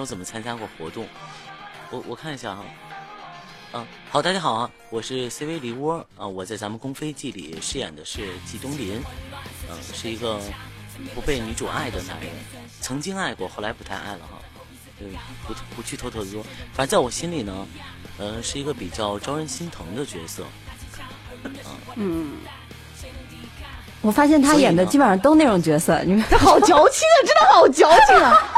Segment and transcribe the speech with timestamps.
[0.00, 1.06] 有怎么参加过活动。
[1.90, 2.64] 我我看一下哈，
[3.72, 9.00] 啊，好，大家好啊，我是 CV 梨窝啊，我在咱们《宫飞记》里饰演的是季东林，
[9.68, 10.40] 嗯，是一个
[11.14, 12.30] 不被女主爱的男人，
[12.80, 14.38] 曾经爱过，后来不太爱了哈，
[15.00, 15.10] 嗯，
[15.46, 16.42] 不不去偷偷的说，
[16.72, 17.66] 反正在我心里呢，
[18.18, 20.44] 呃，是一个比较招人心疼的角色，
[21.96, 22.38] 嗯，
[24.00, 28.49] 我发现他演的基本上都那种角色，你们 好矫情啊，真的好矫情啊！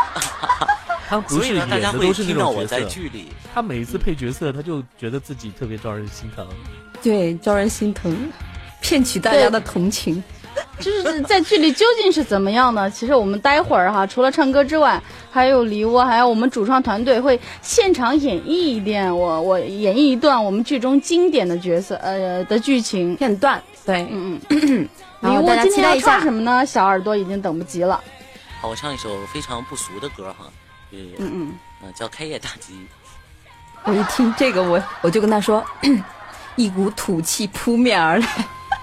[1.12, 6.46] 他不是演所以呢，大家的都是那会听到种角色，我在剧里，他每一次配角色，他就觉得自己特别招人心疼。
[7.02, 8.16] 对招人心疼，
[8.80, 10.22] 骗取大家的同情。
[10.80, 12.90] 就是在剧里究竟是怎么样呢？
[12.90, 23.14] 其实我们待会儿哈，除了唱歌之外，还有梨窝，还有我们主创团队会现场演绎一遍我我演绎一段我们剧中经典的角色呃的剧情。
[23.16, 24.88] 片段，对，嗯嗯，
[25.20, 26.20] 梨窝然后大家今天要唱。
[26.22, 26.64] 什么呢？
[26.64, 28.02] 小耳朵已经等不及了。
[28.60, 30.50] 好，我唱一首非常不俗的歌哈，呃，
[30.92, 32.74] 嗯嗯，呃叫《开业大吉》。
[33.84, 35.64] 我一听这个，我我就跟他说，
[36.56, 38.26] 一股土气扑面而来。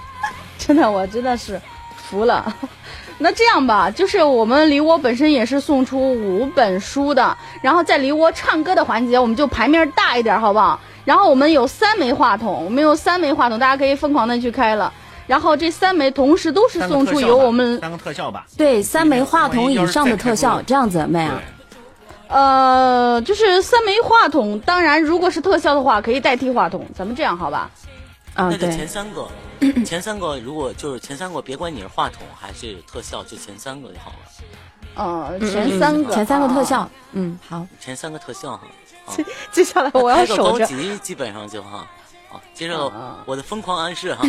[0.58, 1.60] 真的，我真的是
[1.96, 2.54] 服了。
[3.22, 10.78] 那这样吧，就是我们离窝本身也是送出五本书的，然后在离窝唱歌的环节，我们就牌面大一点，好不好？
[11.04, 14.92] 然后我们有三枚话筒，我们有三枚话筒，大家可以疯狂的去开了。
[15.26, 18.46] 然后这三枚同时都是送出由我们三个特效吧。
[18.56, 21.40] 对，三枚话筒以上的特效，这样子，妹啊，
[22.30, 24.58] 呃，就是三枚话筒。
[24.60, 26.86] 当然，如果是特效的话，可以代替话筒。
[26.94, 27.70] 咱们这样好吧？
[28.34, 29.28] 啊，那就前，三个，
[29.84, 34.16] 前三个 如果就是前三个，别管你是话筒还是特效，就前三个就好了。
[34.94, 36.64] 呃，嗯前三个，前三个特啊。
[36.64, 38.62] 效，嗯，好，前三个特效哈。
[39.08, 40.60] 接，接下来我要开个守着。
[40.60, 41.84] 高级，基本上就哈。
[42.30, 44.22] 好，接着啊我的疯狂暗示哈。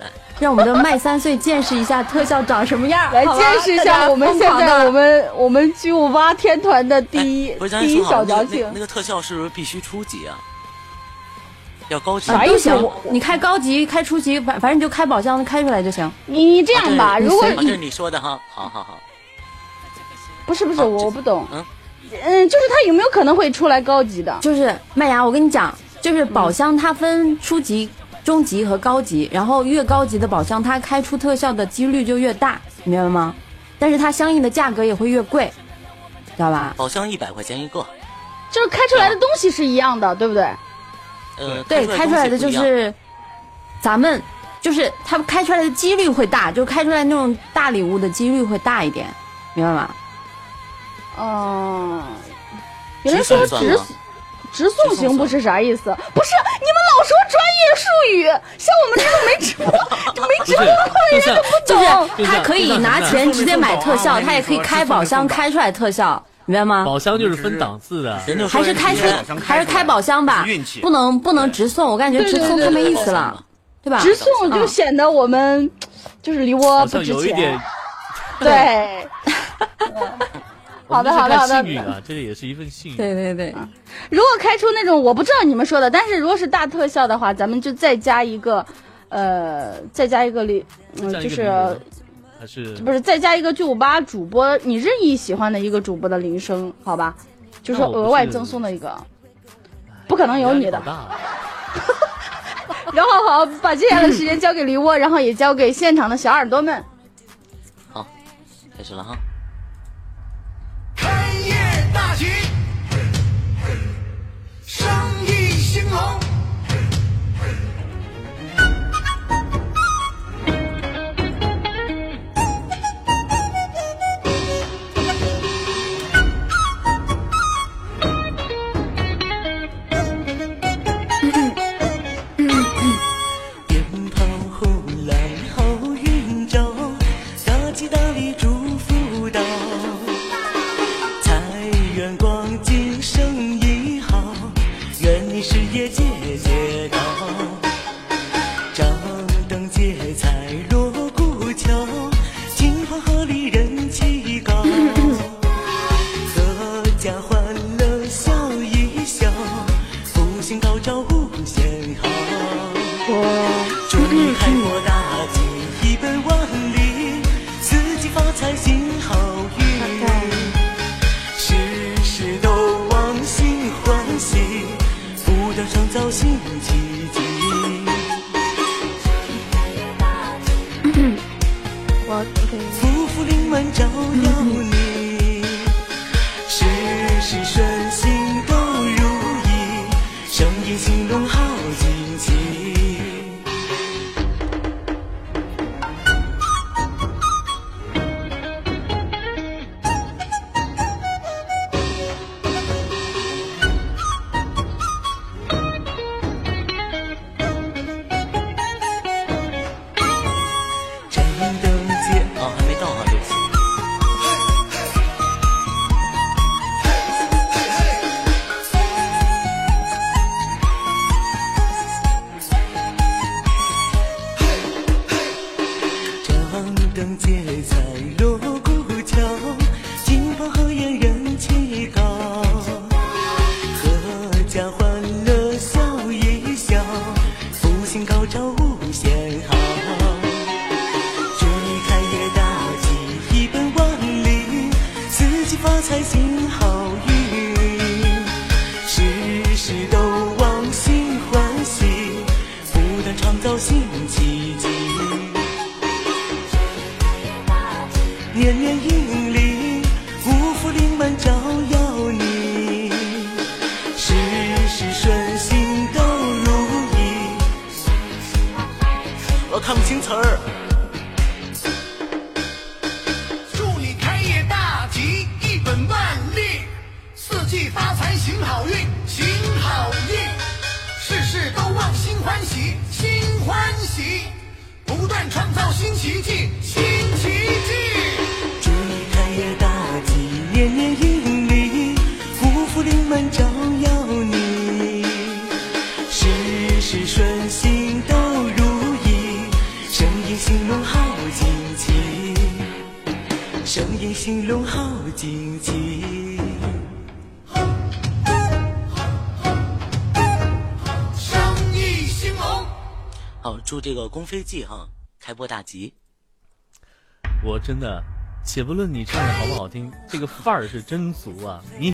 [0.00, 8.70] 来让我们的麦三岁见识一下特效长什么样，来见识一下我们现在我们我们巨无霸天团的第一哎不是，第一小矫情那个那个。
[8.74, 10.38] 那个特效是不是必须初级啊？
[11.90, 12.32] 要高级。
[12.32, 16.10] 啊都行啥意思，你开高级、开初级，反反正你就开宝箱开出来就行。
[16.24, 18.98] 你你这样吧，啊如果这是你说的哈，好好好。
[20.46, 21.64] 不是不是我我不懂，嗯
[22.22, 24.38] 嗯，就是他有没有可能会出来高级的？
[24.40, 25.74] 就是麦芽，我跟你讲，
[26.04, 27.88] 就是宝箱它分初级、
[28.22, 33.34] 中级和高级，然后越高级的宝箱，它开出特效的几率就越大，你明白吗？
[33.78, 35.50] 但是它相应的价格也会越贵，
[36.36, 36.74] 知道吧？
[36.76, 37.80] 宝箱一百块钱一个，
[38.50, 40.42] 就是开出来的东西是一样的，对不对？
[41.38, 42.92] 呃，对，开出来的就是
[43.80, 44.20] 咱们
[44.60, 49.06] 就是它开出来的几率会大，就开出来那种大礼物的几率会大一点，
[49.54, 49.90] 明白吗？
[51.18, 52.02] 嗯，
[53.04, 53.86] 有人说直直送算吗
[54.54, 55.82] 直送行不是啥意思？
[56.14, 58.24] 不是，你们老说专业术语，
[58.56, 59.66] 像我们这种没直播
[60.14, 62.08] 就没直播过的人就像就懂。
[62.16, 66.84] 是他可以拿钱直接买特效，他也可以开宝箱开出来特效，明白吗？
[66.84, 68.16] 宝箱就是分档次的，
[68.48, 73.44] 还是开出人家宝箱还是开宝箱吧运气，不能不能直送，我感觉直送太没意思了，
[73.82, 73.98] 对吧？
[74.00, 75.68] 直送就显得我们
[76.22, 77.60] 就是离窝不值钱有一点。。
[78.40, 79.08] 对，
[80.94, 82.96] 好的好的好的幸运啊，这也是一份幸运。
[82.96, 83.54] 对对对，
[84.10, 88.64] 如果开出那种我不知道你们说的，但是如果是大特效的话，咱们就再加一个，
[89.08, 90.64] 呃，再加一个里，
[91.02, 91.50] 嗯，就是
[92.38, 97.14] 还是不是再加一个巨五八主播你任意喜欢的一个主播的铃声，好吧？
[97.62, 98.94] 就是额外赠送的一个，
[100.06, 100.80] 不可能有你的
[102.92, 106.84] 然后好，把接下来的时间交给梨窝，然后也交给现场的小耳朵们。
[107.90, 108.06] 好，
[108.76, 109.16] 开始了哈。
[111.94, 112.26] 大吉，
[114.66, 114.88] 生
[115.24, 116.33] 意兴隆。
[175.94, 176.83] 早心情
[227.74, 227.80] 在
[228.24, 228.53] 路
[269.66, 270.38] 唱不词儿。
[273.54, 276.60] 祝你开业大吉，一本万利，
[277.14, 278.74] 四季发财行好运，
[279.06, 279.24] 行
[279.62, 280.18] 好运，
[281.00, 284.24] 事事都旺新欢喜，新欢喜，
[284.84, 286.82] 不断创造新奇迹，新
[287.16, 287.30] 奇
[287.64, 287.72] 迹。
[288.60, 289.66] 祝你开业大
[290.04, 290.12] 吉，
[290.52, 291.94] 年年盈利，
[292.34, 293.42] 福福临门照
[293.80, 295.06] 耀你，
[296.10, 297.73] 事事顺心。
[300.64, 302.34] 意兴隆好景气，
[303.66, 306.38] 生意兴隆好景气。
[311.14, 312.64] 生意兴隆。
[313.42, 314.88] 好，祝这个宫飞记哈
[315.20, 315.92] 开播大吉。
[317.44, 318.02] 我真的，
[318.42, 321.62] 且不论你唱的好不好听，这个范儿是真足啊！
[321.78, 321.82] 你